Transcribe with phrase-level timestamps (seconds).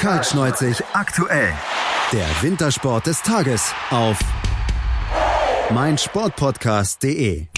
[0.00, 1.52] Kaltschneuzig aktuell.
[2.10, 4.18] Der Wintersport des Tages auf
[5.74, 7.48] meinsportpodcast.de.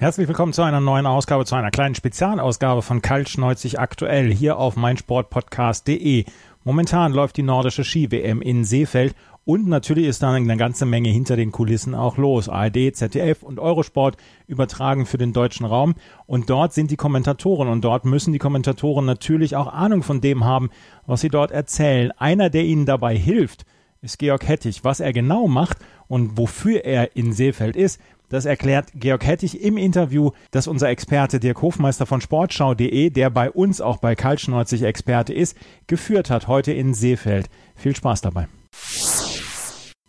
[0.00, 4.74] Herzlich willkommen zu einer neuen Ausgabe, zu einer kleinen Spezialausgabe von Kaltschneuzig aktuell hier auf
[4.74, 6.24] meinsportpodcast.de.
[6.64, 9.14] Momentan läuft die nordische Ski-WM in Seefeld
[9.44, 12.48] und natürlich ist da eine ganze Menge hinter den Kulissen auch los.
[12.48, 15.94] ARD, ZDF und Eurosport übertragen für den deutschen Raum.
[16.24, 20.46] Und dort sind die Kommentatoren und dort müssen die Kommentatoren natürlich auch Ahnung von dem
[20.46, 20.70] haben,
[21.04, 22.10] was sie dort erzählen.
[22.12, 23.66] Einer, der ihnen dabei hilft,
[24.00, 24.82] ist Georg Hettich.
[24.82, 25.76] Was er genau macht
[26.08, 31.38] und wofür er in Seefeld ist, das erklärt Georg Hettich im Interview, das unser Experte
[31.38, 35.56] Dirk Hofmeister von Sportschau.de, der bei uns auch bei Kaltschneuzig Experte ist,
[35.86, 37.50] geführt hat heute in Seefeld.
[37.74, 38.48] Viel Spaß dabei.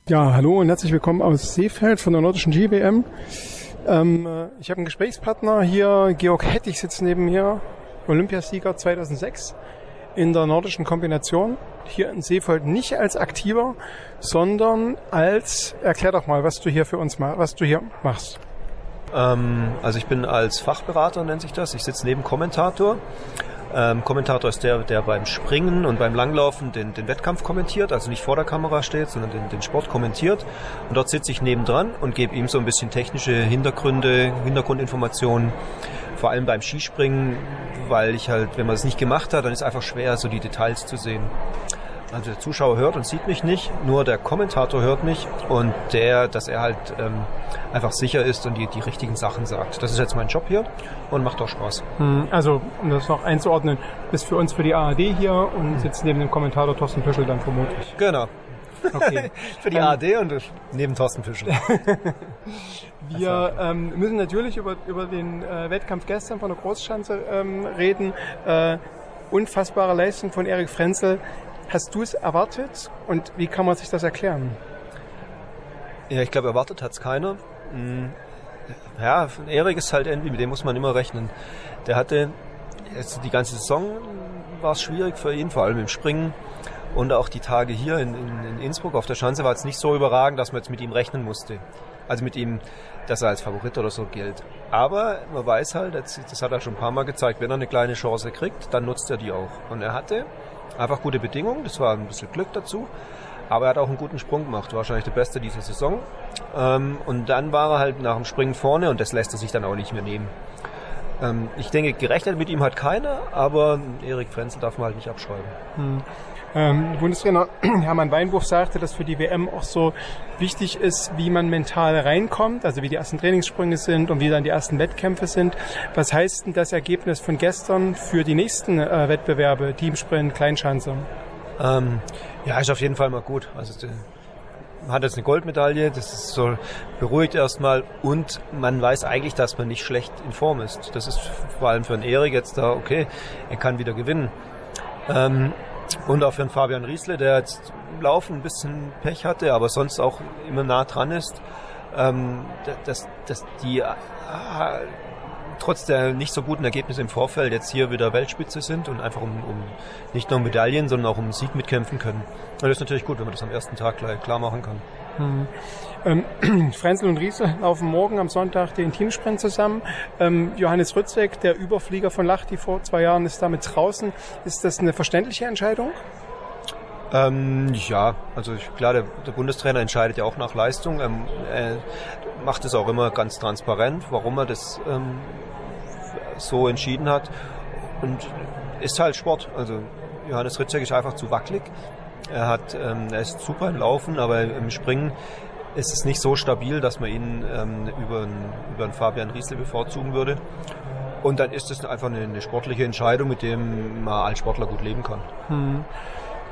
[0.08, 3.04] Ja, hallo und herzlich willkommen aus Seefeld von der nordischen GWM.
[3.88, 4.28] Ähm,
[4.60, 7.62] ich habe einen Gesprächspartner hier, Georg Hettich sitzt neben mir,
[8.08, 9.56] Olympiasieger 2006
[10.16, 11.58] in der nordischen Kombination.
[11.86, 13.76] Hier in Seefeld nicht als Aktiver,
[14.20, 18.40] sondern als, erklär doch mal, was du hier für uns machst, was du hier machst.
[19.14, 21.74] Ähm, also ich bin als Fachberater, nennt sich das.
[21.74, 22.98] Ich sitze neben Kommentator
[23.74, 28.10] ähm, Kommentator ist der, der beim Springen und beim Langlaufen den, den Wettkampf kommentiert, also
[28.10, 30.46] nicht vor der Kamera steht, sondern den, den Sport kommentiert.
[30.90, 35.52] Und dort sitze ich nebendran und gebe ihm so ein bisschen technische Hintergründe, Hintergrundinformationen,
[36.16, 37.38] vor allem beim Skispringen,
[37.88, 40.28] weil ich halt, wenn man es nicht gemacht hat, dann ist es einfach schwer, so
[40.28, 41.24] die Details zu sehen.
[42.12, 46.28] Also der Zuschauer hört und sieht mich nicht, nur der Kommentator hört mich und der,
[46.28, 47.14] dass er halt ähm,
[47.72, 49.82] einfach sicher ist und die, die richtigen Sachen sagt.
[49.82, 50.66] Das ist jetzt mein Job hier
[51.10, 51.84] und macht auch Spaß.
[51.98, 53.78] Hm, also, um das noch einzuordnen,
[54.12, 57.40] bist für uns für die ARD hier und sitzt neben dem Kommentator Thorsten Püschel dann
[57.40, 57.96] vermutlich.
[57.98, 58.28] Genau.
[58.94, 59.32] Okay.
[59.62, 60.34] für die ARD und
[60.74, 61.48] neben Thorsten Püschel.
[63.10, 68.14] Wir ähm, müssen natürlich über, über den äh, Wettkampf gestern von der Großschanze ähm, reden.
[68.46, 68.78] Äh,
[69.32, 71.20] unfassbare Leistung von Erik Frenzel.
[71.72, 74.52] Hast du es erwartet und wie kann man sich das erklären?
[76.10, 77.38] Ja, ich glaube, erwartet hat es keiner.
[79.00, 81.30] Ja, Erik ist halt irgendwie, mit dem muss man immer rechnen.
[81.88, 82.30] Der hatte
[82.94, 84.00] jetzt die ganze Saison
[84.62, 86.34] war es schwierig für ihn, vor allem im Springen.
[86.94, 89.80] Und auch die Tage hier in, in, in Innsbruck auf der Schanze war es nicht
[89.80, 91.60] so überragend, dass man jetzt mit ihm rechnen musste.
[92.10, 92.60] Also mit ihm,
[93.08, 94.44] dass er als Favorit oder so gilt.
[94.72, 97.68] Aber man weiß halt, das hat er schon ein paar Mal gezeigt, wenn er eine
[97.68, 99.50] kleine Chance kriegt, dann nutzt er die auch.
[99.70, 100.26] Und er hatte
[100.78, 102.88] Einfach gute Bedingungen, das war ein bisschen Glück dazu.
[103.50, 106.00] Aber er hat auch einen guten Sprung gemacht, wahrscheinlich der beste dieser Saison.
[106.56, 109.52] Ähm, und dann war er halt nach dem Springen vorne und das lässt er sich
[109.52, 110.28] dann auch nicht mehr nehmen.
[111.22, 115.10] Ähm, ich denke, gerechnet mit ihm hat keiner, aber Erik Frenzel darf man halt nicht
[115.10, 115.44] abschreiben.
[115.76, 116.02] Hm.
[116.54, 119.94] Ähm, Bundestrainer Hermann Weinbuch sagte, dass für die WM auch so
[120.40, 124.44] wichtig ist, wie man mental reinkommt, also wie die ersten Trainingssprünge sind und wie dann
[124.44, 125.56] die ersten Wettkämpfe sind.
[125.96, 130.96] Was heißt denn das Ergebnis von gestern für die nächsten äh, Wettbewerbe, Teamsprint, Kleinschanze?
[131.60, 132.02] Ähm,
[132.46, 133.48] ja, ist auf jeden Fall mal gut.
[133.56, 133.88] Also
[134.82, 136.58] man hat jetzt eine Goldmedaille, das ist so
[137.00, 140.96] beruhigt erstmal und man weiß eigentlich, dass man nicht schlecht in Form ist.
[140.96, 141.20] Das ist
[141.60, 143.08] vor allem für einen Erik jetzt da, okay,
[143.50, 144.30] er kann wieder gewinnen.
[145.08, 145.54] Ähm,
[146.08, 149.70] und auch für den Fabian Riesle, der jetzt im Laufen ein bisschen Pech hatte, aber
[149.70, 151.42] sonst auch immer nah dran ist,
[151.96, 152.46] ähm,
[152.86, 153.86] dass, dass die äh,
[155.60, 159.22] trotz der nicht so guten Ergebnisse im Vorfeld jetzt hier wieder Weltspitze sind und einfach
[159.22, 159.64] um, um
[160.14, 162.24] nicht nur um Medaillen, sondern auch um Sieg mitkämpfen können.
[162.54, 164.82] Und das ist natürlich gut, wenn man das am ersten Tag gleich klar machen kann.
[165.18, 165.48] Hm.
[166.04, 169.82] Ähm, Frenzel und Riese laufen morgen am Sonntag den Teamsprint zusammen.
[170.20, 174.12] Ähm, Johannes Rützek, der Überflieger von Lachti vor zwei Jahren, ist damit draußen.
[174.46, 175.92] Ist das eine verständliche Entscheidung?
[177.14, 181.02] Ähm, ja, also ich, klar, der, der, Bundestrainer entscheidet ja auch nach Leistung.
[181.02, 181.78] Ähm, er
[182.46, 185.20] macht es auch immer ganz transparent, warum er das ähm,
[186.38, 187.30] so entschieden hat.
[188.02, 188.28] Und
[188.80, 189.50] ist halt Sport.
[189.56, 189.80] Also
[190.30, 191.64] Johannes Ritzek ist einfach zu wackelig.
[192.34, 195.12] Er, hat, ähm, er ist super im Laufen, aber im Springen
[195.76, 199.58] ist es nicht so stabil, dass man ihn ähm, über, einen, über einen Fabian Riesle
[199.58, 200.38] bevorzugen würde.
[201.24, 204.82] Und dann ist es einfach eine, eine, sportliche Entscheidung, mit dem man als Sportler gut
[204.82, 205.22] leben kann.
[205.48, 205.86] Hm.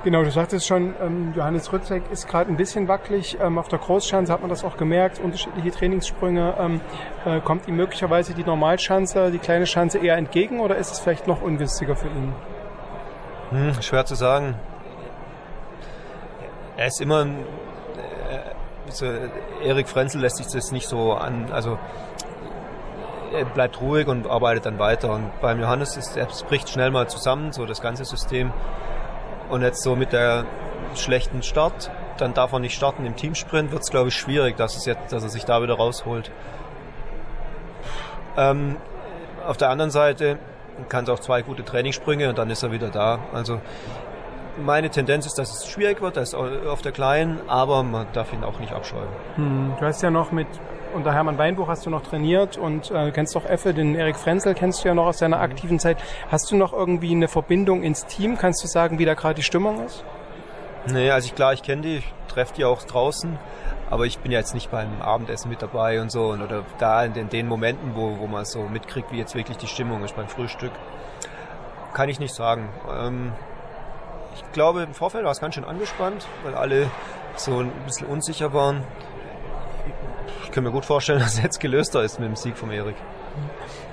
[0.04, 3.38] Genau, du sagtest schon, ähm, Johannes Rützek ist gerade ein bisschen wackelig.
[3.42, 6.54] Ähm, auf der Großschanze hat man das auch gemerkt, unterschiedliche Trainingssprünge.
[6.58, 6.82] Ähm,
[7.26, 11.28] äh, kommt ihm möglicherweise die Normalschanze, die kleine Schanze eher entgegen oder ist es vielleicht
[11.28, 12.34] noch ungünstiger für ihn?
[13.50, 14.56] Hm, schwer zu sagen.
[16.80, 17.46] Er ist immer ein,
[19.02, 21.78] äh, Erik Frenzel lässt sich das nicht so an, also
[23.34, 25.12] er bleibt ruhig und arbeitet dann weiter.
[25.12, 28.54] Und beim Johannes ist, er bricht schnell mal zusammen, so das ganze System.
[29.50, 30.46] Und jetzt so mit der
[30.96, 34.78] schlechten Start, dann darf er nicht starten im Teamsprint, wird es glaube ich schwierig, dass,
[34.78, 36.32] es jetzt, dass er sich da wieder rausholt.
[38.38, 38.78] Ähm,
[39.46, 40.40] auf der anderen Seite
[40.88, 43.20] kann es auch zwei gute Trainingssprünge und dann ist er wieder da.
[43.34, 43.60] Also
[44.64, 48.44] meine Tendenz ist, dass es schwierig wird, das auf der Kleinen, aber man darf ihn
[48.44, 49.10] auch nicht abschreiben.
[49.36, 50.48] Hm, du hast ja noch mit
[50.94, 54.54] unter Hermann Weinbuch hast du noch trainiert und äh, kennst doch Effe, den Erik Frenzel
[54.54, 55.98] kennst du ja noch aus deiner aktiven Zeit.
[56.30, 58.38] Hast du noch irgendwie eine Verbindung ins Team?
[58.38, 60.04] Kannst du sagen, wie da gerade die Stimmung ist?
[60.88, 63.38] Nee, also ich, klar, ich kenne die, ich treffe die auch draußen,
[63.90, 67.04] aber ich bin ja jetzt nicht beim Abendessen mit dabei und so und, oder da
[67.04, 70.16] in den, den Momenten, wo, wo man so mitkriegt, wie jetzt wirklich die Stimmung ist
[70.16, 70.72] beim Frühstück,
[71.94, 72.70] kann ich nicht sagen.
[72.90, 73.34] Ähm,
[74.36, 76.90] ich glaube, im Vorfeld war es ganz schön angespannt, weil alle
[77.36, 78.84] so ein bisschen unsicher waren.
[80.44, 82.96] Ich kann mir gut vorstellen, dass es jetzt gelöster ist mit dem Sieg von Erik.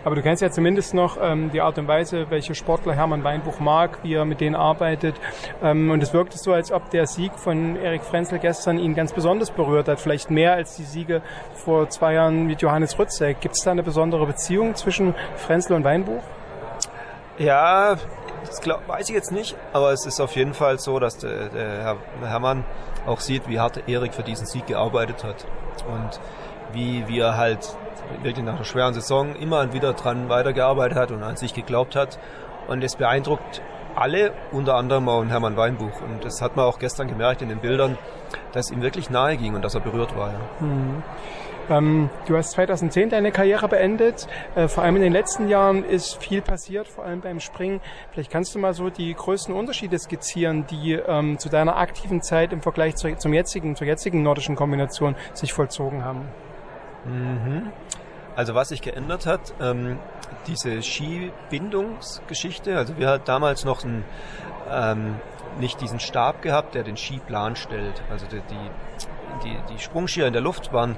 [0.04, 3.58] Aber du kennst ja zumindest noch ähm, die Art und Weise, welche Sportler Hermann Weinbuch
[3.58, 5.16] mag, wie er mit denen arbeitet.
[5.64, 9.12] Ähm, und es wirkte so, als ob der Sieg von Erik Frenzel gestern ihn ganz
[9.12, 10.00] besonders berührt hat.
[10.00, 11.22] Vielleicht mehr als die Siege
[11.54, 13.40] vor zwei Jahren mit Johannes Rützek.
[13.40, 16.22] Gibt es da eine besondere Beziehung zwischen Frenzel und Weinbuch?
[17.38, 17.96] Ja,
[18.44, 21.48] das glaub, weiß ich jetzt nicht, aber es ist auf jeden Fall so, dass der,
[21.48, 22.64] der Herr Hermann
[23.06, 25.46] auch sieht, wie hart Erik für diesen Sieg gearbeitet hat.
[25.86, 26.20] Und
[26.72, 27.76] wie, er halt
[28.22, 31.96] wirklich nach einer schweren Saison immer und wieder dran weitergearbeitet hat und an sich geglaubt
[31.96, 32.18] hat.
[32.68, 33.62] Und es beeindruckt
[33.94, 36.02] alle, unter anderem auch Hermann Weinbuch.
[36.02, 37.96] Und das hat man auch gestern gemerkt in den Bildern,
[38.52, 40.32] dass ihm wirklich nahe ging und dass er berührt war.
[40.32, 40.66] Ja.
[40.66, 41.02] Mhm.
[41.68, 44.28] Ähm, du hast 2010 deine Karriere beendet.
[44.54, 47.80] Äh, vor allem in den letzten Jahren ist viel passiert, vor allem beim Springen.
[48.12, 52.52] Vielleicht kannst du mal so die größten Unterschiede skizzieren, die ähm, zu deiner aktiven Zeit
[52.52, 56.28] im Vergleich zu, zum jetzigen, zur jetzigen nordischen Kombination sich vollzogen haben.
[57.04, 57.72] Mhm.
[58.36, 59.98] Also was sich geändert hat, ähm,
[60.46, 64.04] diese Skibindungsgeschichte, also wir hatten damals noch ein,
[64.70, 65.16] ähm,
[65.58, 68.02] nicht diesen Stab gehabt, der den Skiplan stellt.
[68.10, 68.42] Also die,
[69.42, 70.96] die, die Sprungskier in der Luft waren,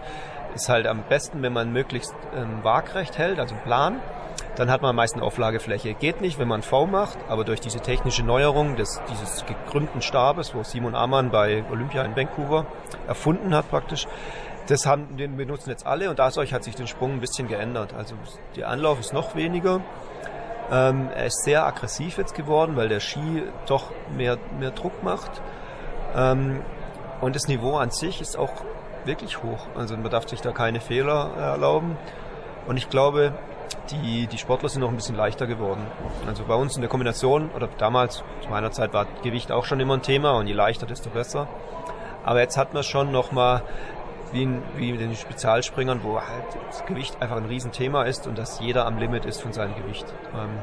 [0.55, 4.01] ist halt am besten, wenn man möglichst ähm, waagrecht hält, also Plan.
[4.57, 5.95] Dann hat man meist eine Auflagefläche.
[5.95, 10.55] Geht nicht, wenn man V macht, aber durch diese technische Neuerung des, dieses gekrümmten Stabes,
[10.55, 12.67] wo Simon Amann bei Olympia in Vancouver
[13.07, 14.09] erfunden hat praktisch,
[14.67, 17.95] das haben, den benutzen jetzt alle und dadurch hat sich den Sprung ein bisschen geändert.
[17.95, 18.17] Also
[18.57, 19.81] der Anlauf ist noch weniger.
[20.71, 25.41] Ähm, er ist sehr aggressiv jetzt geworden, weil der Ski doch mehr, mehr Druck macht.
[26.15, 26.61] Ähm,
[27.21, 28.53] und das Niveau an sich ist auch
[29.05, 29.67] wirklich hoch.
[29.77, 31.97] Also man darf sich da keine Fehler erlauben.
[32.67, 33.33] Und ich glaube,
[33.91, 35.87] die, die Sportler sind noch ein bisschen leichter geworden.
[36.27, 39.81] Also bei uns in der Kombination, oder damals zu meiner Zeit war Gewicht auch schon
[39.81, 41.49] immer ein Thema und je leichter, desto besser.
[42.25, 43.63] Aber jetzt hat man schon nochmal
[44.33, 48.37] wie, in, wie mit den Spezialspringern, wo halt das Gewicht einfach ein Riesenthema ist und
[48.37, 50.07] dass jeder am Limit ist von seinem Gewicht.
[50.35, 50.59] Ähm,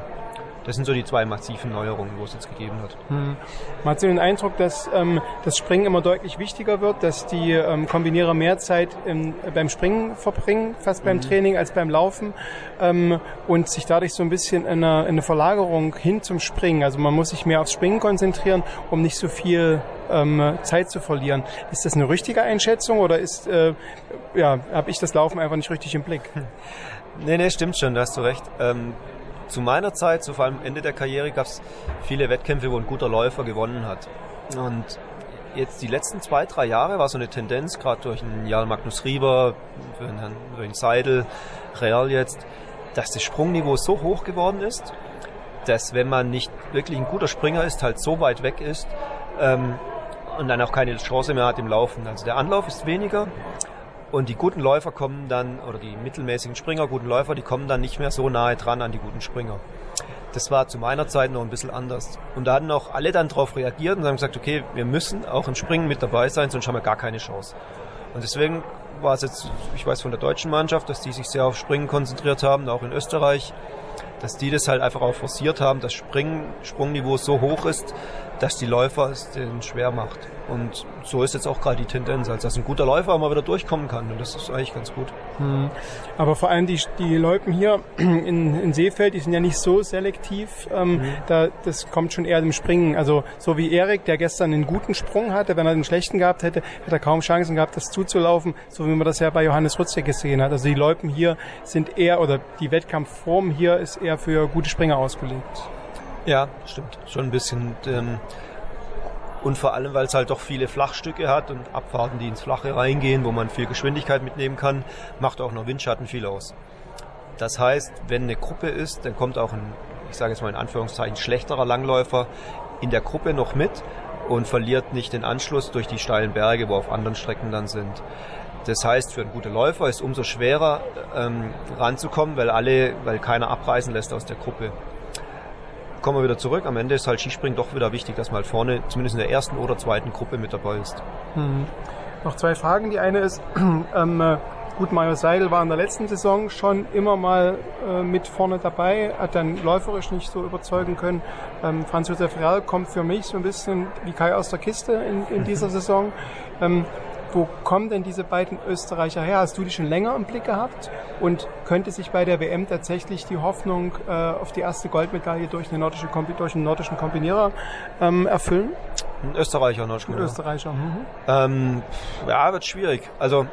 [0.66, 2.96] das sind so die zwei massiven Neuerungen, wo es jetzt gegeben hat.
[3.08, 3.36] Hm.
[3.84, 7.52] Man hat so den Eindruck, dass ähm, das Springen immer deutlich wichtiger wird, dass die
[7.52, 11.20] ähm, Kombinierer mehr Zeit im, beim Springen verbringen, fast beim mhm.
[11.22, 12.34] Training als beim Laufen
[12.80, 16.82] ähm, und sich dadurch so ein bisschen in eine, in eine Verlagerung hin zum Springen.
[16.82, 19.80] Also man muss sich mehr aufs Springen konzentrieren, um nicht so viel
[20.10, 21.44] ähm, Zeit zu verlieren.
[21.70, 23.74] Ist das eine richtige Einschätzung oder ist äh,
[24.34, 26.22] ja habe ich das Laufen einfach nicht richtig im Blick?
[27.24, 28.42] Nee, nee, stimmt schon, da hast du recht.
[28.60, 28.92] Ähm,
[29.48, 31.62] zu meiner Zeit, so vor allem Ende der Karriere, gab es
[32.02, 34.08] viele Wettkämpfe, wo ein guter Läufer gewonnen hat.
[34.56, 34.84] Und
[35.54, 39.04] jetzt die letzten zwei, drei Jahre war so eine Tendenz, gerade durch einen Jan Magnus
[39.04, 39.54] Rieber,
[39.98, 41.26] durch einen, durch einen Seidel,
[41.80, 42.46] Real jetzt,
[42.94, 44.92] dass das Sprungniveau so hoch geworden ist,
[45.66, 48.86] dass wenn man nicht wirklich ein guter Springer ist, halt so weit weg ist
[49.40, 49.78] ähm,
[50.38, 52.06] und dann auch keine Chance mehr hat im Laufen.
[52.06, 53.26] Also der Anlauf ist weniger,
[54.16, 57.82] und die guten Läufer kommen dann, oder die mittelmäßigen Springer, guten Läufer, die kommen dann
[57.82, 59.60] nicht mehr so nahe dran an die guten Springer.
[60.32, 62.18] Das war zu meiner Zeit noch ein bisschen anders.
[62.34, 65.48] Und da hatten auch alle dann darauf reagiert und haben gesagt, okay, wir müssen auch
[65.48, 67.54] im Springen mit dabei sein, sonst haben wir gar keine Chance.
[68.14, 68.62] Und deswegen
[69.02, 71.88] war es jetzt, ich weiß von der deutschen Mannschaft, dass die sich sehr auf Springen
[71.88, 73.52] konzentriert haben, auch in Österreich,
[74.20, 77.94] dass die das halt einfach auch forciert haben, dass Springen, Sprungniveau so hoch ist,
[78.40, 80.18] dass die Läufer es denen schwer macht.
[80.48, 83.42] Und so ist jetzt auch gerade die Tendenz, als dass ein guter Läufer mal wieder
[83.42, 84.10] durchkommen kann.
[84.10, 85.08] Und das ist eigentlich ganz gut.
[85.38, 85.70] Hm.
[86.18, 89.82] Aber vor allem die, die Loipen hier in, in Seefeld, die sind ja nicht so
[89.82, 90.68] selektiv.
[90.72, 91.12] Ähm, mhm.
[91.26, 92.96] da, das kommt schon eher dem Springen.
[92.96, 96.44] Also so wie Erik, der gestern einen guten Sprung hatte, wenn er einen schlechten gehabt
[96.44, 99.78] hätte, hätte er kaum Chancen gehabt, das zuzulaufen, so wie man das ja bei Johannes
[99.78, 100.52] Rutzek gesehen hat.
[100.52, 104.98] Also die Loipen hier sind eher, oder die Wettkampfform hier ist eher für gute Springer
[104.98, 105.62] ausgelegt.
[106.26, 106.98] Ja, stimmt.
[107.06, 107.76] Schon ein bisschen.
[107.86, 108.18] Ähm,
[109.42, 112.74] und vor allem, weil es halt doch viele Flachstücke hat und Abfahrten, die ins Flache
[112.74, 114.84] reingehen, wo man viel Geschwindigkeit mitnehmen kann,
[115.20, 116.54] macht auch noch Windschatten viel aus.
[117.38, 119.72] Das heißt, wenn eine Gruppe ist, dann kommt auch ein,
[120.10, 122.26] ich sage jetzt mal in Anführungszeichen, schlechterer Langläufer
[122.80, 123.70] in der Gruppe noch mit
[124.28, 128.02] und verliert nicht den Anschluss durch die steilen Berge, wo auf anderen Strecken dann sind.
[128.66, 130.80] Das heißt, für einen guten Läufer ist es umso schwerer
[131.14, 134.72] ähm, ranzukommen, weil alle, weil keiner abreißen lässt aus der Gruppe.
[136.02, 136.66] kommen wir wieder zurück.
[136.66, 139.30] Am Ende ist halt Skispringen doch wieder wichtig, dass man halt vorne, zumindest in der
[139.30, 140.96] ersten oder zweiten Gruppe mit dabei ist.
[141.36, 141.66] Mhm.
[142.24, 142.90] Noch zwei Fragen.
[142.90, 143.40] Die eine ist,
[143.94, 144.38] ähm, äh,
[144.78, 147.58] gut, Mario Seidel war in der letzten Saison schon immer mal
[147.88, 151.22] äh, mit vorne dabei, hat dann läuferisch nicht so überzeugen können.
[151.62, 154.92] Ähm, Franz Josef Real kommt für mich so ein bisschen wie Kai aus der Kiste
[154.92, 156.12] in, in dieser Saison.
[156.60, 156.84] Ähm,
[157.36, 159.38] wo kommen denn diese beiden Österreicher her?
[159.38, 160.90] Hast du die schon länger im Blick gehabt?
[161.20, 165.68] Und könnte sich bei der WM tatsächlich die Hoffnung äh, auf die erste Goldmedaille durch,
[165.68, 167.52] eine nordische, durch einen nordischen Kombinierer
[168.00, 168.70] ähm, erfüllen?
[169.22, 170.72] Ein Österreicher, nordischen Ein Österreicher.
[170.72, 171.06] Mhm.
[171.28, 171.82] Ähm,
[172.26, 173.08] ja, wird schwierig.
[173.18, 173.46] Also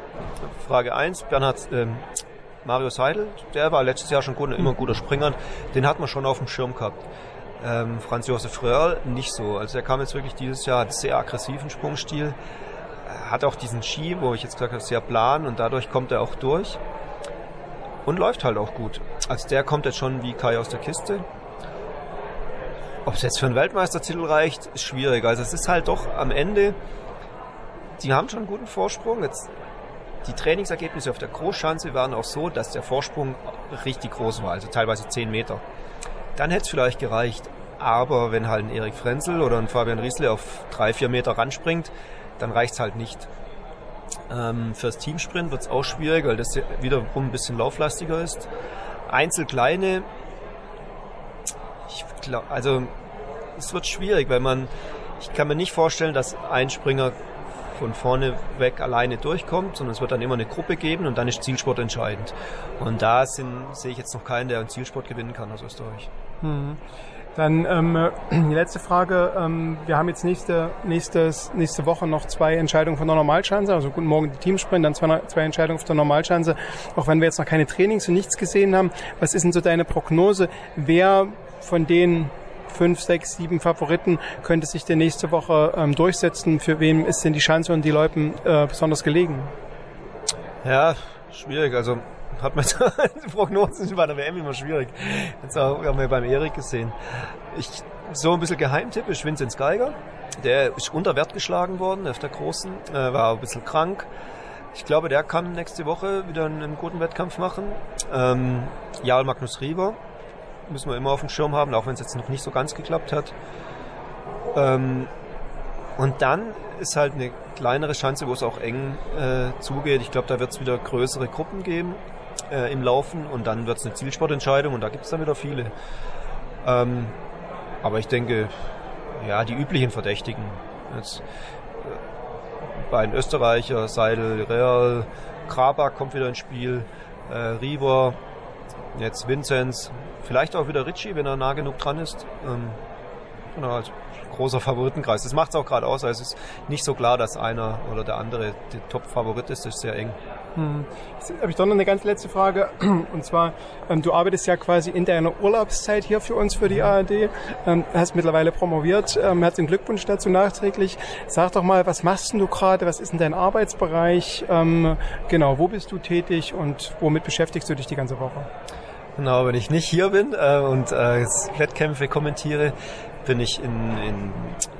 [0.66, 1.96] Frage 1, Bernhard ähm,
[2.64, 5.34] Mario Seidel, der war letztes Jahr schon gut, immer ein guter Springer.
[5.74, 7.04] Den hat man schon auf dem Schirm gehabt.
[7.62, 9.58] Ähm, Franz Josef Röhrl nicht so.
[9.58, 12.32] Also er kam jetzt wirklich dieses Jahr, hat sehr aggressiven Sprungstil
[13.30, 16.20] hat auch diesen Ski, wo ich jetzt gesagt habe, sehr plan und dadurch kommt er
[16.20, 16.78] auch durch
[18.06, 19.00] und läuft halt auch gut.
[19.28, 21.20] Also der kommt jetzt schon wie Kai aus der Kiste.
[23.06, 25.24] Ob es jetzt für einen Weltmeistertitel reicht, ist schwierig.
[25.24, 26.74] Also es ist halt doch am Ende,
[28.02, 29.22] die haben schon einen guten Vorsprung.
[29.22, 29.50] Jetzt,
[30.26, 33.34] die Trainingsergebnisse auf der Großschanze waren auch so, dass der Vorsprung
[33.84, 35.60] richtig groß war, also teilweise 10 Meter.
[36.36, 37.48] Dann hätte es vielleicht gereicht.
[37.78, 41.90] Aber wenn halt ein Erik Frenzel oder ein Fabian Riesle auf drei, vier Meter ranspringt,
[42.38, 43.28] dann reicht es halt nicht.
[44.30, 48.48] Ähm, fürs Teamsprint wird es auch schwierig, weil das wiederum ein bisschen lauflastiger ist.
[49.10, 50.02] Einzelkleine,
[51.88, 52.82] ich glaub, also
[53.58, 54.68] es wird schwierig, weil man,
[55.20, 57.12] ich kann mir nicht vorstellen, dass ein Springer
[57.78, 61.28] von vorne weg alleine durchkommt, sondern es wird dann immer eine Gruppe geben und dann
[61.28, 62.32] ist Zielsport entscheidend.
[62.80, 66.08] Und da sind, sehe ich jetzt noch keinen, der einen Zielsport gewinnen kann aus Österreich.
[66.42, 66.76] Mhm.
[67.36, 69.32] Dann ähm, die letzte Frage.
[69.36, 73.74] Ähm, wir haben jetzt nächste, nächstes, nächste Woche noch zwei Entscheidungen von der Normalschanze.
[73.74, 76.56] Also guten Morgen die Teamsprint, dann zwei, zwei Entscheidungen von der Normalschanze.
[76.96, 78.90] Auch wenn wir jetzt noch keine Trainings und nichts gesehen haben.
[79.20, 80.48] Was ist denn so deine Prognose?
[80.76, 81.26] Wer
[81.60, 82.30] von den
[82.68, 86.60] fünf, sechs, sieben Favoriten könnte sich der nächste Woche ähm, durchsetzen?
[86.60, 89.40] Für wen ist denn die Chance und die Loipen äh, besonders gelegen?
[90.64, 90.94] Ja,
[91.30, 91.74] schwierig.
[91.74, 91.98] Also
[92.42, 92.64] hat man
[93.24, 94.88] die Prognosen bei der WM immer schwierig.
[95.42, 96.92] Jetzt haben wir beim Erik gesehen.
[97.56, 97.68] Ich,
[98.12, 99.94] so ein bisschen Geheimtipp ist Vinzenz Geiger.
[100.42, 104.06] Der ist unter Wert geschlagen worden auf der Großen, äh, war ein bisschen krank.
[104.74, 107.64] Ich glaube, der kann nächste Woche wieder einen, einen guten Wettkampf machen.
[108.12, 108.64] Ähm,
[109.04, 109.94] Jarl Magnus Rieber
[110.70, 112.74] müssen wir immer auf dem Schirm haben, auch wenn es jetzt noch nicht so ganz
[112.74, 113.32] geklappt hat.
[114.56, 115.06] Ähm,
[115.96, 120.00] und dann ist halt eine kleinere Chance, wo es auch eng äh, zugeht.
[120.00, 121.94] Ich glaube, da wird es wieder größere Gruppen geben
[122.50, 125.34] äh, im Laufen und dann wird es eine Zielsportentscheidung und da gibt es dann wieder
[125.34, 125.70] viele.
[126.66, 127.06] Ähm,
[127.82, 128.48] aber ich denke,
[129.28, 130.44] ja, die üblichen Verdächtigen.
[130.96, 135.06] Jetzt, äh, bei den Österreicher, Seidel, Real,
[135.48, 136.84] Krabak kommt wieder ins Spiel,
[137.30, 138.14] äh, Rieber,
[138.98, 139.90] jetzt Vinzenz,
[140.22, 142.26] vielleicht auch wieder Ritchie, wenn er nah genug dran ist.
[142.46, 142.70] Ähm,
[143.54, 143.92] genau, also
[144.34, 145.22] großer Favoritenkreis.
[145.22, 146.04] Das macht es auch gerade aus.
[146.04, 149.64] Also es ist nicht so klar, dass einer oder der andere der Top-Favorit ist.
[149.64, 150.10] Das ist sehr eng.
[150.54, 150.84] Hm.
[151.18, 152.70] Jetzt habe ich doch noch eine ganz letzte Frage.
[152.80, 153.54] Und zwar,
[153.88, 157.28] ähm, du arbeitest ja quasi in deiner Urlaubszeit hier für uns, für die ARD.
[157.66, 159.18] Ähm, hast mittlerweile promoviert.
[159.20, 160.96] Ähm, herzlichen Glückwunsch dazu nachträglich.
[161.26, 162.86] Sag doch mal, was machst denn du gerade?
[162.86, 164.44] Was ist denn dein Arbeitsbereich?
[164.48, 164.96] Ähm,
[165.28, 168.46] genau, wo bist du tätig und womit beschäftigst du dich die ganze Woche?
[169.16, 171.24] Genau, wenn ich nicht hier bin äh, und äh,
[171.56, 172.72] Wettkämpfe kommentiere,
[173.24, 174.32] bin ich in, in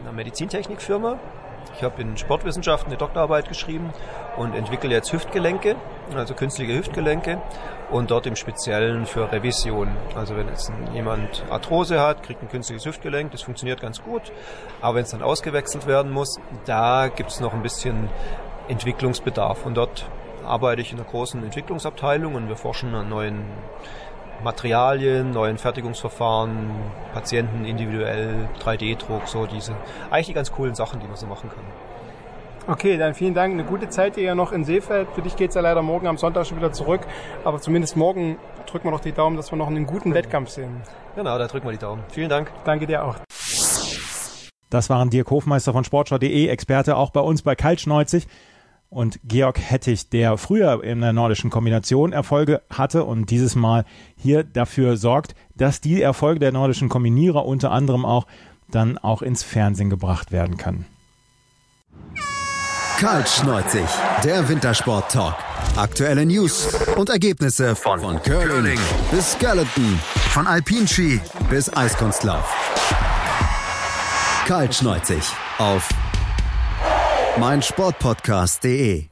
[0.02, 1.18] einer Medizintechnikfirma.
[1.76, 3.92] Ich habe in Sportwissenschaften eine Doktorarbeit geschrieben
[4.36, 5.74] und entwickle jetzt Hüftgelenke,
[6.14, 7.42] also künstliche Hüftgelenke
[7.90, 9.88] und dort im Speziellen für Revision.
[10.14, 14.22] Also wenn jetzt jemand Arthrose hat, kriegt ein künstliches Hüftgelenk, das funktioniert ganz gut,
[14.80, 18.08] aber wenn es dann ausgewechselt werden muss, da gibt es noch ein bisschen
[18.68, 20.06] Entwicklungsbedarf und dort
[20.44, 23.44] arbeite ich in einer großen Entwicklungsabteilung und wir forschen an neuen
[24.42, 26.70] Materialien, neuen Fertigungsverfahren,
[27.12, 29.74] Patienten individuell, 3D-Druck, so diese,
[30.10, 31.64] eigentlich die ganz coolen Sachen, die man so machen kann.
[32.66, 33.52] Okay, dann vielen Dank.
[33.52, 35.08] Eine gute Zeit ja noch in Seefeld.
[35.14, 37.02] Für dich geht's ja leider morgen am Sonntag schon wieder zurück.
[37.44, 40.80] Aber zumindest morgen drücken wir noch die Daumen, dass wir noch einen guten Wettkampf sehen.
[41.14, 42.02] Genau, da drücken wir die Daumen.
[42.08, 42.50] Vielen Dank.
[42.64, 43.16] Danke dir auch.
[44.70, 48.26] Das waren Dirk Hofmeister von Sportschau.de, Experte auch bei uns bei Kaltschneuzig
[48.94, 53.84] und Georg Hettich, der früher in der nordischen Kombination Erfolge hatte und dieses Mal
[54.16, 58.26] hier dafür sorgt, dass die Erfolge der nordischen Kombinierer unter anderem auch
[58.70, 60.86] dann auch ins Fernsehen gebracht werden können.
[62.98, 63.84] Kaltschneuzig,
[64.22, 65.34] der Wintersport-Talk.
[65.76, 68.78] Aktuelle News und Ergebnisse von, von Curling, Curling
[69.10, 69.98] bis Skeleton,
[70.30, 71.20] von Alpinski
[71.50, 72.54] bis Eiskunstlauf.
[74.46, 75.24] Kaltschneuzig
[75.58, 75.88] auf
[77.38, 79.08] meinsportpodcast.de